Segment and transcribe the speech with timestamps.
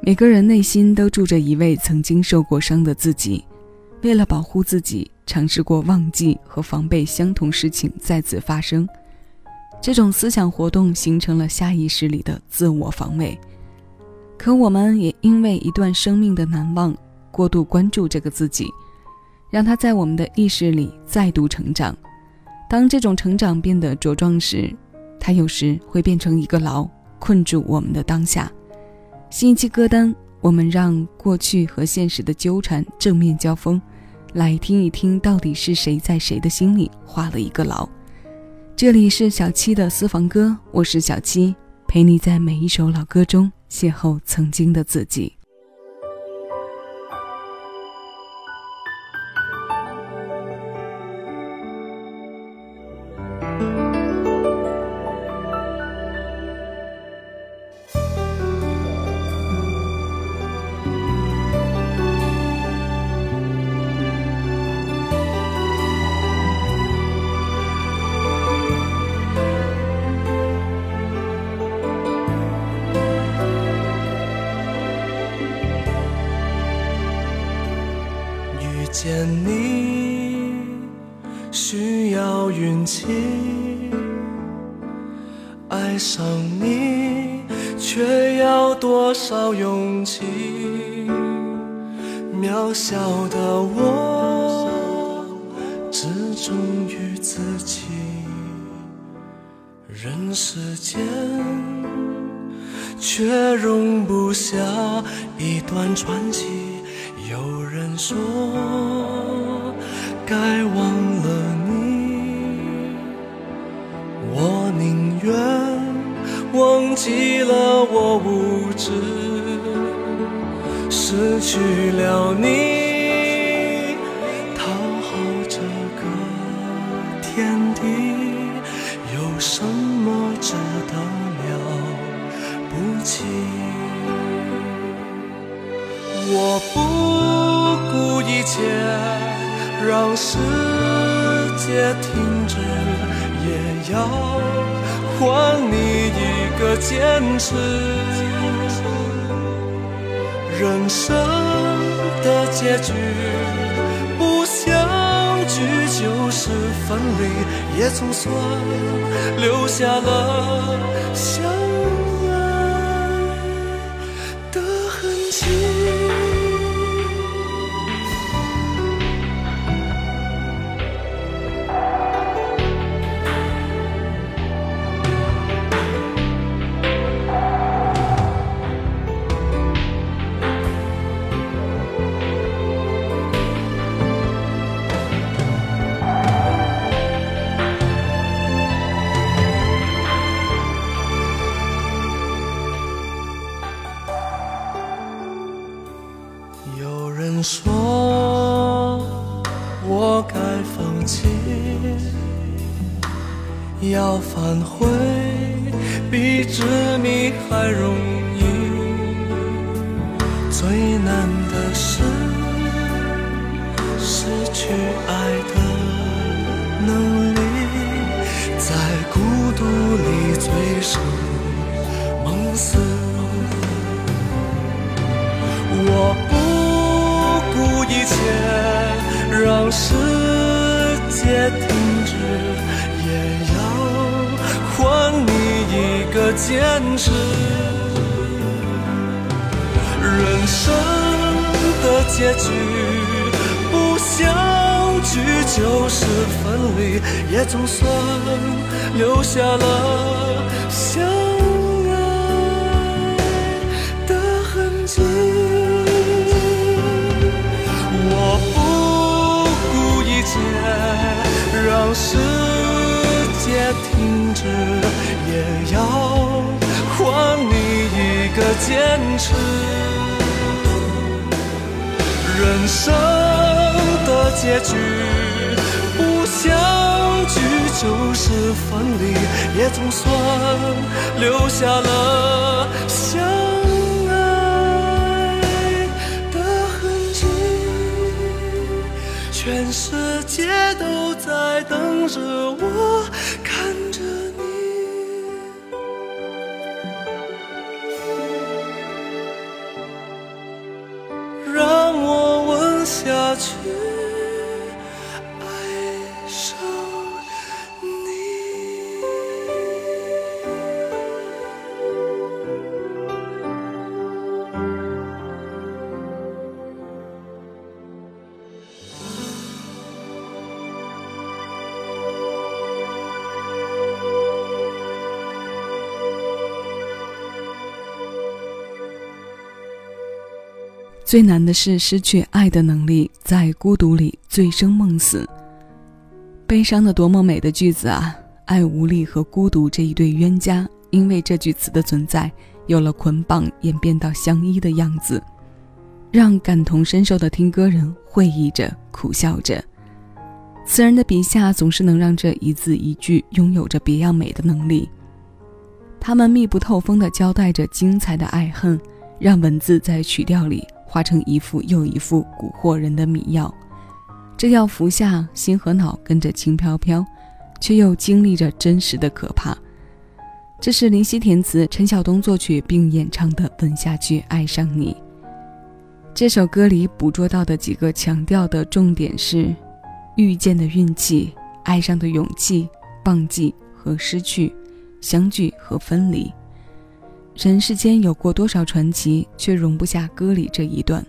[0.00, 3.44] 每个人内心都住着一位曾经受过伤的自己，
[4.02, 8.88] 为了保护自己，尝试过忘记和防备相同事情再次发生。
[9.80, 13.38] 这种思想活动形成了下意识里的自我防卫。
[14.38, 16.96] 可我们也因为一段生命的难忘，
[17.30, 18.68] 过度关注这个自己，
[19.50, 21.96] 让他在我们的意识里再度成长。
[22.68, 24.72] 当这种成长变得茁壮时，
[25.18, 26.88] 他有时会变成一个牢，
[27.18, 28.50] 困住我们的当下。
[29.28, 33.80] 新一期歌单，我们让过去和现实的纠缠正面交锋，
[34.34, 37.86] 来听一听到底是谁在谁的心里画了一个牢。
[38.74, 41.54] 这里是小七的私房歌，我是小七，
[41.86, 45.35] 陪你在每一首老歌中邂逅曾经的自己。
[79.16, 80.60] 见你
[81.50, 83.06] 需要运气，
[85.70, 86.22] 爱上
[86.60, 87.40] 你
[87.78, 90.20] 却要多少勇气？
[92.34, 95.24] 渺小的我
[95.90, 96.54] 只忠
[96.86, 97.86] 于自己，
[99.88, 101.00] 人世间
[102.98, 104.58] 却容不下
[105.38, 106.44] 一段传奇。
[107.28, 108.14] 有人说
[110.36, 110.76] 该忘
[111.24, 111.28] 了
[111.66, 111.70] 你，
[114.34, 114.36] 我
[114.78, 115.32] 宁愿
[116.52, 117.52] 忘记了
[117.90, 118.90] 我无知，
[120.90, 122.85] 失去了你，
[147.36, 147.54] 坚持。
[150.58, 151.14] 人生
[152.24, 152.92] 的结局，
[154.18, 154.66] 不相
[155.46, 156.48] 聚就是
[156.88, 158.34] 分离，也总算
[159.38, 160.78] 留下了
[201.16, 201.24] 心，
[203.92, 204.86] 要反悔
[206.10, 206.62] 比执
[207.02, 207.94] 迷还容
[208.36, 208.40] 易。
[210.50, 210.68] 最
[210.98, 211.08] 难
[211.50, 212.02] 的是
[213.98, 214.68] 失去
[215.08, 215.10] 爱
[215.50, 215.54] 的
[216.86, 216.88] 能
[217.34, 217.40] 力，
[218.58, 218.68] 在
[219.12, 219.14] 孤
[219.56, 219.60] 独
[220.04, 220.06] 里
[220.38, 220.44] 醉
[220.82, 221.00] 生
[222.24, 222.78] 梦死。
[225.88, 225.90] 我
[226.28, 226.32] 不
[227.52, 228.14] 顾一切。
[229.28, 229.94] 让世
[231.26, 231.66] 也停
[232.04, 232.10] 止，
[233.04, 233.08] 也
[233.52, 233.58] 要
[234.70, 234.76] 还
[235.26, 235.30] 你
[235.72, 235.74] 一
[236.14, 236.46] 个坚
[236.96, 237.10] 持。
[240.00, 240.62] 人生
[241.82, 242.44] 的结局，
[243.72, 244.14] 不相
[245.02, 245.14] 聚
[245.56, 246.06] 就是
[246.38, 246.44] 分
[246.78, 246.80] 离，
[247.32, 247.90] 也总算
[248.94, 251.25] 留下了相。
[261.66, 262.16] 让世
[263.44, 264.40] 界停止，
[265.28, 265.32] 也
[265.74, 265.76] 要
[266.94, 266.96] 还
[267.40, 267.52] 你
[267.90, 267.98] 一
[268.36, 268.68] 个坚
[269.18, 269.34] 持。
[272.38, 272.94] 人生
[274.06, 274.70] 的结局，
[275.96, 276.46] 不相
[277.26, 277.34] 聚
[277.82, 277.84] 就
[278.14, 278.22] 是
[278.54, 278.70] 分
[279.00, 279.02] 离，
[279.58, 280.04] 也总算
[281.18, 282.45] 留下了
[292.08, 293.04] 着我，
[331.06, 335.24] 最难的是失去爱的能力，在孤独里醉生梦死。
[336.48, 338.12] 悲伤的多么美的句子啊！
[338.44, 342.28] 爱无力和孤独这一对冤家，因为这句词的存在，
[342.66, 345.22] 有了捆绑，演变到相依的样子，
[346.10, 349.62] 让感同身受的听歌人会意着，苦笑着。
[350.66, 354.88] 词人的笔下总是能让这一字一句拥有着别样美的能力，
[356.00, 358.76] 他们密不透风地交代着精彩的爱恨，
[359.20, 360.66] 让文字在曲调里。
[360.86, 363.52] 化成一副又一副蛊惑人的迷药，
[364.36, 367.04] 这药服下，心和脑跟着轻飘飘，
[367.60, 369.56] 却又经历着真实的可怕。
[370.58, 374.92] 这是林夕填词，陈晓东作曲并演唱的《吻下去爱上你》。
[376.14, 379.54] 这首歌里捕捉到的几个强调的重点是：
[380.16, 381.34] 遇见的运气、
[381.64, 382.66] 爱上的勇气、
[383.04, 384.54] 忘记和失去、
[385.02, 386.32] 相聚和分离。
[387.36, 391.04] 人世间有过多少传奇，却容不下歌里这一段。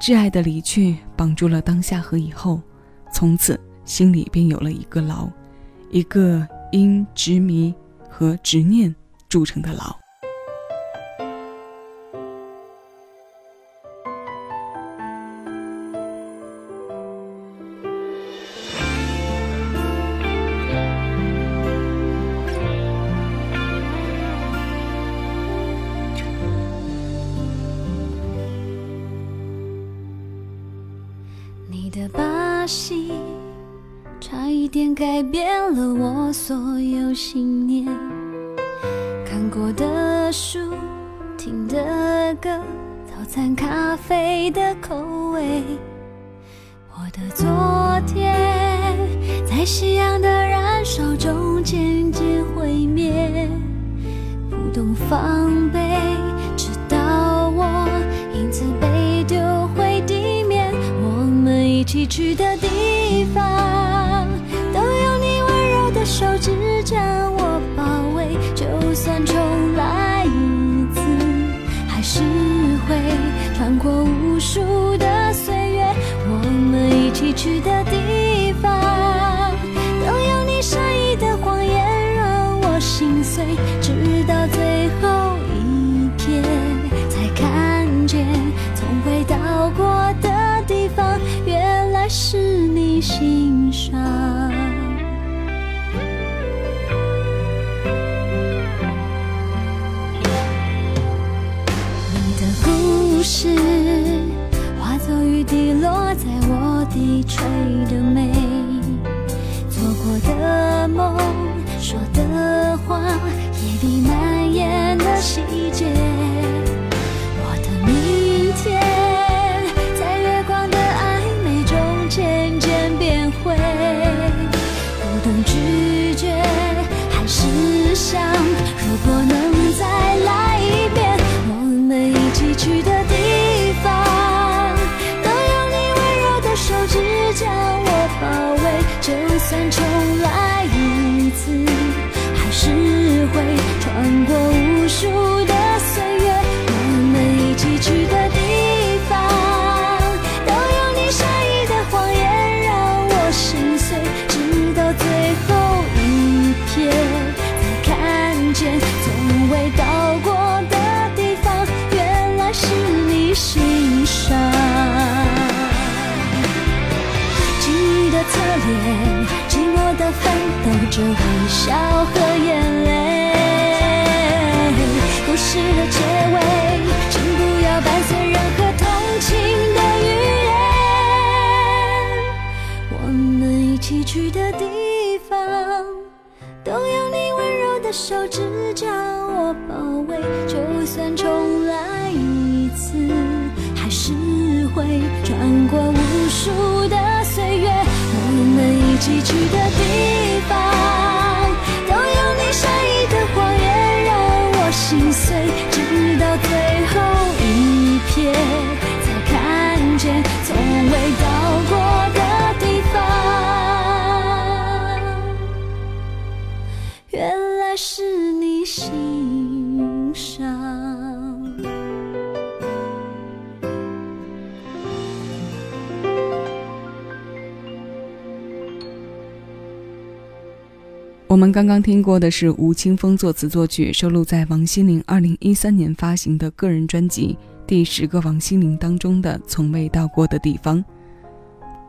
[0.00, 2.62] 挚爱的离去，绑住了当下和以后，
[3.12, 5.28] 从此心里便有了一个牢，
[5.90, 7.74] 一个因执迷
[8.08, 8.94] 和执念
[9.28, 9.94] 铸成的牢。
[35.18, 37.84] 改变了我所有信念，
[39.26, 40.60] 看过的书，
[41.36, 41.76] 听的
[42.40, 42.48] 歌，
[43.04, 44.94] 早餐咖啡的口
[45.32, 45.64] 味。
[46.92, 47.48] 我的昨
[48.06, 48.32] 天，
[49.44, 52.24] 在夕阳的燃烧中渐渐
[52.54, 53.48] 毁灭，
[54.48, 55.80] 不懂防备，
[56.56, 57.88] 直到我
[58.36, 59.36] 影子被丢
[59.74, 60.72] 回地面。
[61.02, 62.68] 我们一起去的地
[73.88, 74.60] 过无数
[74.98, 75.82] 的岁月。
[76.28, 76.36] 我
[76.70, 79.54] 们一起去的地方，
[80.04, 83.44] 都有你善意的谎言让我心碎，
[83.80, 86.42] 直到最后一瞥，
[87.08, 88.26] 才看见
[88.74, 90.28] 从未到过的
[90.66, 93.98] 地方，原来是你心上。
[102.12, 103.48] 你的故事
[107.28, 107.44] 吹
[107.84, 108.32] 的美，
[109.68, 111.14] 做过的梦，
[111.78, 112.98] 说的话，
[113.62, 115.84] 夜里蔓延的细节。
[117.36, 118.80] 我的明天，
[120.00, 121.76] 在月光的暧昧中
[122.08, 123.54] 渐渐变灰，
[124.98, 126.42] 不懂拒绝，
[127.10, 128.18] 还是想，
[139.48, 140.07] 算重
[170.98, 171.14] 着微
[171.46, 171.70] 笑
[172.06, 172.12] 和
[172.44, 172.48] 眼
[172.84, 172.90] 泪，
[175.26, 175.98] 故事的结
[176.34, 176.36] 尾，
[177.08, 178.84] 请不要伴随任何同
[179.20, 179.30] 情
[179.76, 180.04] 的语
[180.44, 180.50] 言。
[182.90, 183.40] 我们
[183.72, 184.64] 一起去的地
[185.28, 185.38] 方，
[186.64, 188.88] 都有你温柔的手指将
[189.36, 189.76] 我包
[190.08, 190.18] 围。
[190.48, 192.98] 就算重来一次，
[193.76, 194.12] 还是
[194.74, 197.17] 会穿过无数的。
[199.00, 200.58] 崎岖的地方
[201.88, 204.10] 都有你善意的谎言让
[204.52, 205.26] 我心碎
[205.70, 205.76] 直
[206.18, 206.50] 到最
[206.86, 206.94] 后
[207.40, 207.44] 一
[208.10, 208.16] 瞥
[209.04, 209.32] 才看
[209.98, 210.48] 见从
[210.90, 211.24] 未到
[211.68, 211.72] 过
[212.14, 212.20] 的
[212.58, 212.62] 地
[212.92, 212.96] 方。
[217.10, 217.18] 原
[217.60, 218.02] 来是
[218.32, 219.37] 你心。
[231.38, 240.78] 我们刚刚听过的是吴青峰作词作曲，收录在王心凌2013年发行的个人专辑《第十个王心凌》当中的《从未到过的地方》。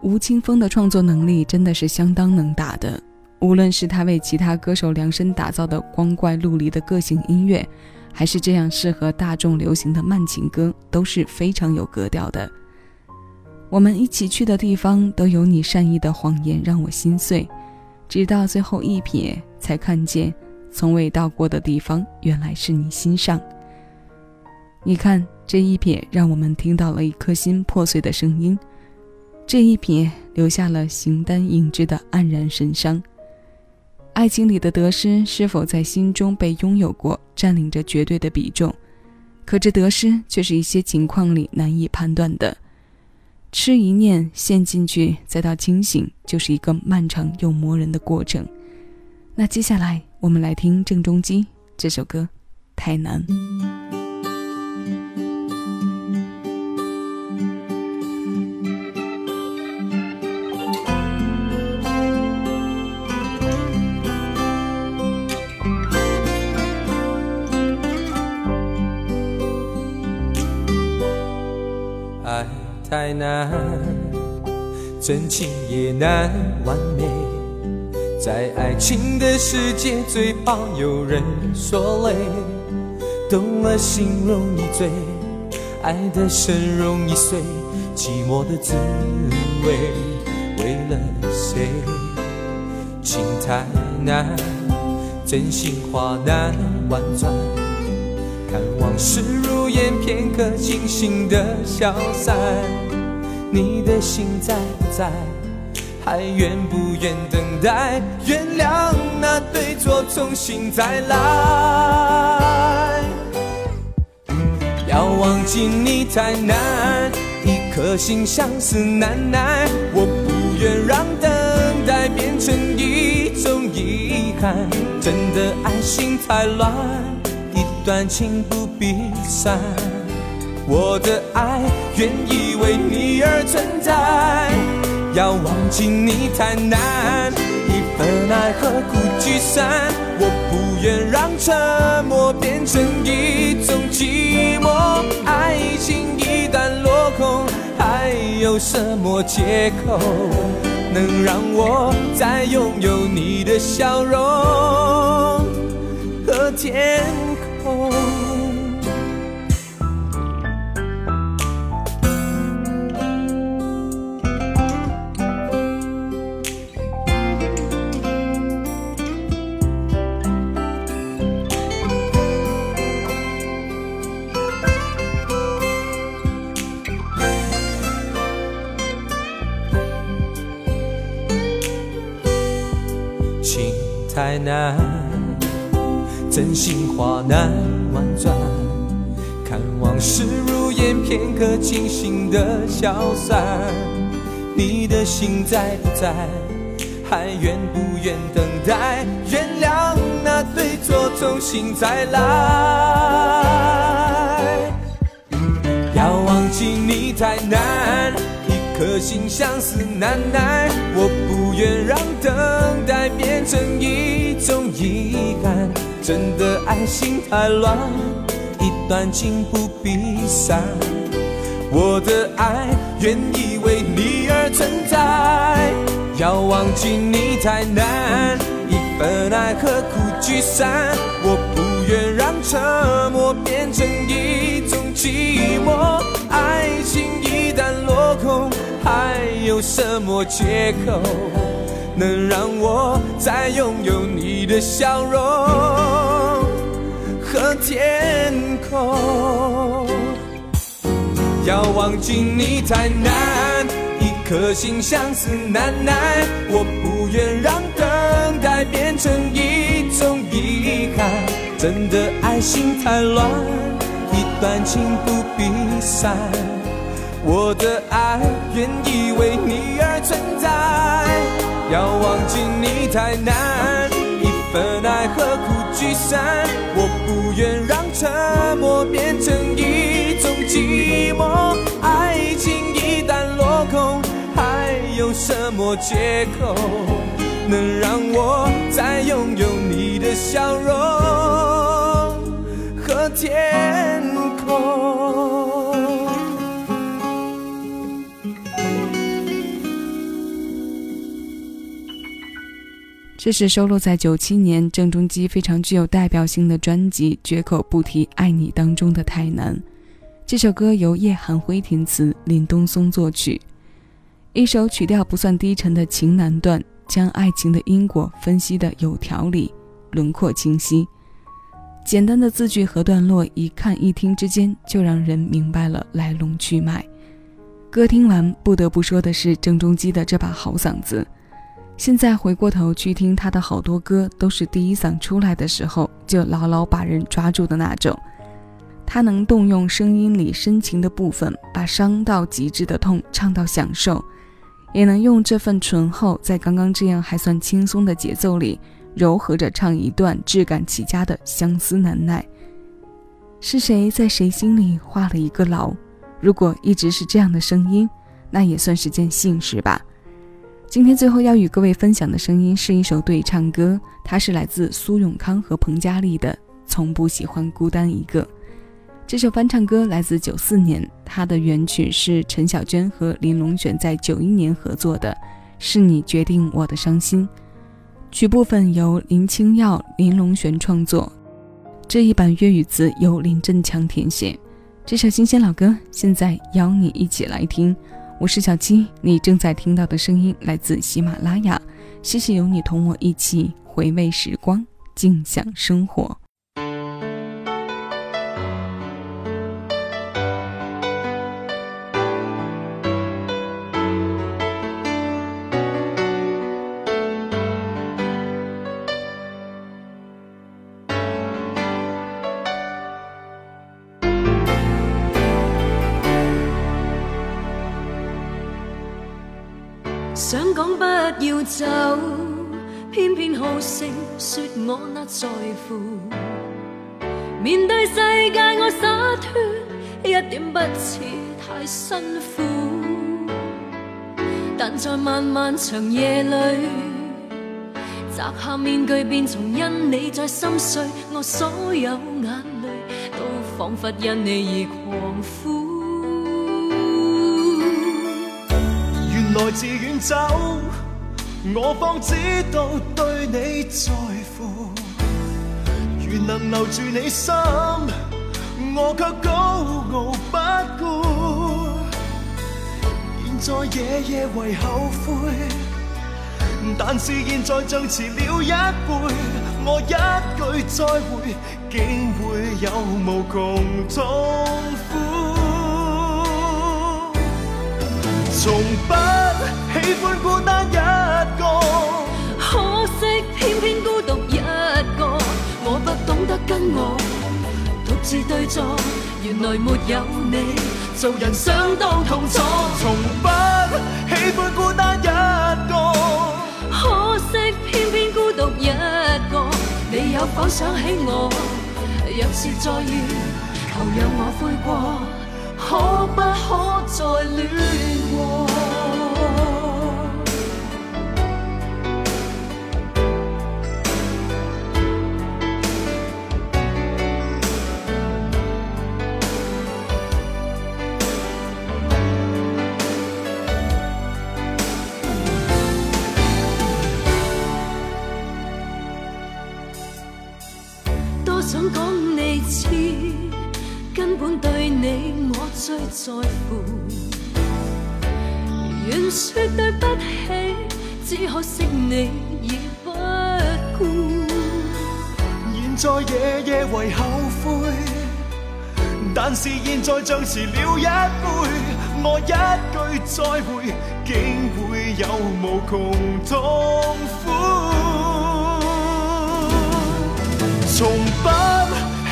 [0.03, 3.01] 吴青峰的创作能力真的是相当能打的，
[3.39, 7.68] 无论是他为其他歌手量身打造的光怪陆离的个性音乐，
[8.13, 12.48] 还是这样适合大众流行的慢情歌，都是非常有格调的。
[13.72, 17.50] 我们一起去的地方，都有你善意的谎言让我心碎，
[18.10, 20.34] 直到最后一瞥，才看见
[20.72, 23.39] 从未到过的地方，原来是你心上。
[24.84, 28.58] 你看这一瞥，让我们听到了一颗心破碎的声音。
[29.46, 33.01] 这一瞥留下了形单影只的黯然神伤。
[34.13, 38.74] 爱情里的得失是否在心中被拥有过，占领着绝对的比重？
[39.46, 42.56] 可这得失却是一些情况里难以判断的。
[43.51, 48.48] 吃一念，陷进去，再到清醒，就是一个漫长又磨人的过程。
[49.36, 52.22] 那接下来，我们来听郑中基这首歌，
[52.75, 53.25] 《太难》。
[75.10, 76.30] 真情也难
[76.66, 77.04] 完美。
[78.22, 82.16] 在爱情的世界，最怕有人说累。
[83.28, 84.88] 懂了心容易醉，
[85.82, 87.39] 爱的深容易碎，
[87.96, 88.75] 寂寞的滋
[89.66, 89.80] 味，
[90.60, 91.00] 为了
[91.32, 91.70] 谁？
[93.01, 93.66] 情太
[94.04, 94.36] 难，
[95.25, 96.54] 真心话难
[96.88, 97.34] 婉转。
[98.51, 102.38] 看往事如烟，片刻清醒的消散。
[103.51, 105.12] 你的心在不在？
[106.06, 108.01] 还愿不愿等待？
[108.25, 111.15] 原谅那对错，重新再来。
[114.88, 117.12] 要忘记你太难，
[117.46, 119.68] 一颗心相思难耐。
[119.94, 121.29] 我不愿让等
[121.86, 124.56] 待变成一种遗憾。
[125.00, 126.74] 真的爱心太乱。
[127.53, 129.60] 一段情不必散，
[130.71, 131.63] 我的爱
[131.97, 134.51] 愿意为你而存在。
[135.15, 137.33] 要忘记你太难，
[137.67, 139.91] 一份爱何苦聚散？
[140.19, 145.03] 我不愿让沉默变成一种寂寞。
[145.25, 147.47] 爱情一旦落空，
[147.79, 149.99] 还有什么借口
[150.93, 154.19] 能让我再拥有你的笑容
[156.27, 157.03] 和天？
[157.63, 157.91] 空
[184.19, 184.75] 太难。
[186.29, 187.49] 真心话难
[187.93, 188.35] 婉转，
[189.45, 193.41] 看往事如烟，片刻清醒的消散。
[194.57, 196.13] 你的心在不在？
[197.09, 199.05] 还愿不愿等待？
[199.31, 202.19] 原谅那对错，重新再来。
[205.95, 208.13] 要忘记你太难，
[208.49, 210.69] 一颗心相思难耐。
[210.93, 215.70] 我不愿让等待变成一种遗憾。
[216.01, 217.78] 真的爱心太乱，
[218.62, 220.63] 一段情不必散。
[221.70, 222.68] 我的爱
[223.01, 225.74] 愿意为你而存在，
[226.18, 228.38] 要忘记你太难。
[228.70, 230.96] 一份爱何苦聚散？
[231.24, 231.62] 我不
[231.92, 236.01] 愿让沉默变成一种寂寞。
[236.30, 238.50] 爱情一旦落空，
[238.82, 239.20] 还
[239.60, 241.01] 有什么借口？
[241.94, 245.20] 能让我再拥有你的笑容
[247.22, 249.86] 和天空。
[251.46, 253.68] 要忘记你太难，
[254.00, 256.25] 一颗心相思难耐。
[256.50, 261.06] 我不愿让等待变成一种遗憾。
[261.58, 263.30] 真的爱心太乱，
[264.13, 265.51] 一段情不必
[265.82, 266.16] 散。
[267.31, 268.19] 我的爱
[268.55, 270.50] 愿意为你而存在。
[271.71, 273.88] 要忘记你太难，
[274.19, 276.19] 一份爱何苦聚散？
[276.75, 281.55] 我不愿让沉默变成一种寂寞。
[281.83, 284.01] 爱情一旦落空，
[284.36, 286.55] 还有什么借口
[287.48, 290.74] 能让我再拥有你的笑容
[292.75, 294.01] 和天
[294.48, 295.38] 空。
[303.29, 309.55] 这是收录在九七年郑中基非常具有代表性的专辑《绝口不提爱你》当中的《太难》。
[310.25, 313.39] 这首歌由叶寒辉填词，林东松作曲。
[314.33, 319.53] 一首曲调不算低沉的情难断，将爱情的因果分析的有条理，
[319.91, 320.83] 轮廓清晰。
[321.86, 326.83] 简单的字句和段落，一看一听之间就让人明白了来龙去脉。
[327.69, 331.05] 歌听完，不得不说的是郑中基的这把好嗓子。
[331.79, 337.98] 现在回过头去听他的好多歌，都是第一嗓出来的时候就牢牢把人抓住的那种。
[338.86, 344.03] 他能动用声音里深情的部分，把伤到极致的痛唱到享受，
[344.74, 348.59] 也能用这份醇厚，在刚刚这样还算轻松的节奏里，
[348.93, 352.27] 柔和着唱一段质感极佳的相思难耐。
[353.39, 355.74] 是谁在谁心里画了一个牢？
[356.19, 357.89] 如果一直是这样的声音，
[358.29, 359.79] 那也算是件幸事吧。
[360.69, 366.31] 今天最后要与各位分享的声音是一首对唱歌，它是来自苏永康和彭佳丽的
[366.67, 368.23] 《从不喜欢孤单一个》。
[369.07, 375.09] 这首翻唱歌来自九四年，它的原曲是陈小娟和林隆璇在九一年合作的，
[375.57, 377.27] 《是你决定我的伤心》。
[378.11, 381.11] 曲部分由林清耀、林隆璇创作，
[381.88, 384.38] 这一版粤语词由林振强填写。
[384.85, 387.75] 这首新鲜老歌，现在邀你一起来听。
[388.19, 391.60] 我是小七，你正在听到的声音来自喜马拉雅。
[392.03, 396.29] 谢谢有你同我一起回味时光，静享生活。
[420.99, 421.65] 不要走，
[422.91, 425.27] 偏偏好声说我那在
[425.67, 425.79] 乎。
[427.41, 429.41] 面对世界我洒脱，
[430.03, 430.99] 一点不似
[431.39, 431.97] 太辛
[432.35, 432.43] 苦。
[434.57, 436.67] 但在漫漫长夜里，
[438.15, 440.83] 摘下面具，便从因你在心碎，
[441.13, 442.67] 我所有眼泪
[443.13, 443.19] 都
[443.57, 445.79] 仿佛因你而狂呼。
[449.13, 450.15] 原来自愿走，
[451.45, 452.13] 我方知
[452.52, 453.91] 道对你在
[454.38, 454.69] 乎。
[456.06, 457.34] 如能留住你心，
[458.75, 459.32] 我却高
[459.93, 460.38] 傲不
[460.78, 460.84] 顾。
[463.23, 465.08] 现在夜夜为后悔，
[466.78, 468.91] 但是现在像迟了一辈。
[469.65, 469.84] 我一
[470.36, 471.36] 句再会，
[471.69, 472.19] 竟会
[472.60, 472.69] 有
[473.06, 473.38] 无穷
[473.88, 473.97] 痛
[474.89, 474.91] 苦。
[478.32, 478.43] 从
[478.88, 478.93] 不
[479.73, 480.75] 喜欢孤单一
[481.39, 481.43] 个，
[482.38, 484.38] 可惜偏偏孤独一
[484.99, 485.17] 个。
[485.63, 486.97] 我不懂得跟我
[487.86, 488.75] 独自对坐，
[489.23, 490.36] 原来没有你，
[490.97, 492.41] 做人相当痛楚。
[492.80, 493.28] 从不
[494.10, 495.08] 喜欢孤单一
[495.69, 495.73] 个，
[496.71, 498.67] 可惜偏偏孤独一
[499.32, 499.34] 个。
[499.91, 501.30] 你有否想起我？
[502.06, 502.93] 若是再遇，
[503.69, 504.67] 求让我悔过。
[505.58, 505.67] 可
[506.15, 506.47] 不可
[506.88, 506.97] 再
[507.36, 507.39] 恋
[508.12, 508.17] 过？
[534.82, 536.13] 你我最在
[536.48, 536.63] 乎，
[538.88, 540.02] 愿说对不起，
[541.06, 542.10] 只可惜你
[542.42, 542.48] 已
[542.82, 542.94] 不
[543.78, 543.84] 顾。
[545.54, 546.13] 现在夜
[546.46, 547.04] 夜为后
[547.44, 547.74] 悔，
[549.13, 550.88] 但是现在像迟了一杯。
[552.02, 552.24] 我一
[552.72, 554.15] 句再会，竟
[554.56, 555.04] 会有
[555.44, 555.92] 无穷
[556.26, 556.32] 痛
[557.20, 557.28] 苦。
[560.74, 560.80] 从
[561.22, 561.28] 不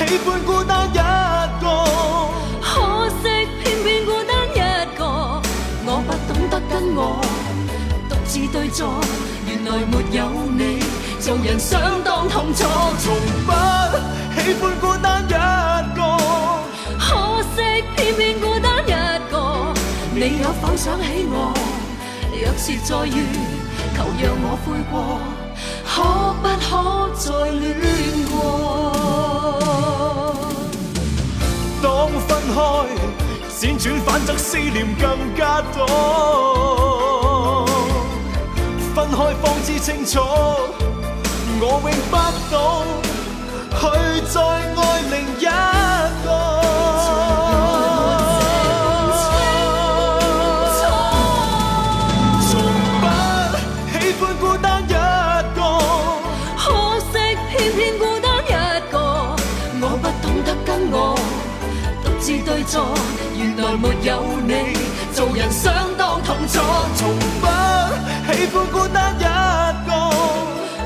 [0.03, 0.93] 喜欢孤单
[8.37, 8.93] 独自对坐，
[9.47, 10.79] 原来没有你，
[11.19, 12.63] 做人相当痛楚。
[12.99, 13.51] 从不
[14.41, 15.29] 喜欢孤单一
[15.95, 15.99] 个，
[16.99, 18.91] 可惜偏偏孤单一
[19.31, 19.73] 个。
[20.13, 21.51] 你有否想起我？
[22.31, 23.25] 若是再遇，
[23.95, 25.19] 求让我悔过。
[25.89, 25.95] 可
[26.43, 26.69] 不可
[27.15, 27.65] 再恋
[28.29, 28.35] 过？
[31.81, 31.85] 当
[32.27, 32.55] 分开，
[33.59, 35.85] 辗转反侧，思念更加多。
[39.07, 40.19] 分开方知清楚，
[41.61, 42.15] 我永不
[42.51, 42.55] 懂
[43.71, 43.79] 去
[44.27, 45.41] 再爱另一
[46.25, 46.27] 个。
[52.43, 52.51] 从
[52.99, 53.03] 不
[53.91, 54.85] 喜欢孤单一
[55.55, 55.59] 个。
[56.57, 56.63] 可
[56.99, 57.13] 惜
[57.49, 58.51] 偏偏孤单一
[58.91, 58.95] 个，
[59.79, 60.95] 我不懂得跟我
[62.03, 62.73] 独自对坐，
[63.37, 64.11] 原来没有
[64.45, 64.51] 你，
[65.13, 66.59] 做人相当痛楚。
[66.95, 67.47] 从不
[68.37, 69.23] 喜欢孤单一
[69.87, 69.91] 个，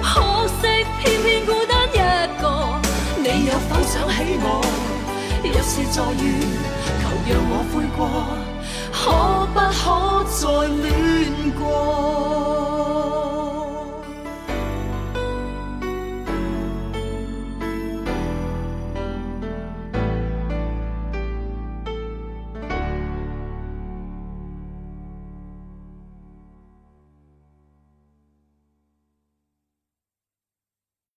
[0.01, 1.97] 可惜偏偏孤单一
[2.41, 2.43] 个。
[3.17, 4.45] 你有否想起我？
[5.43, 6.23] 若是再遇，
[7.01, 7.99] 求让我悔过，
[8.93, 9.01] 可
[9.53, 9.83] 不可
[10.31, 10.39] 再
[10.81, 10.89] 恋
[11.59, 11.61] 过？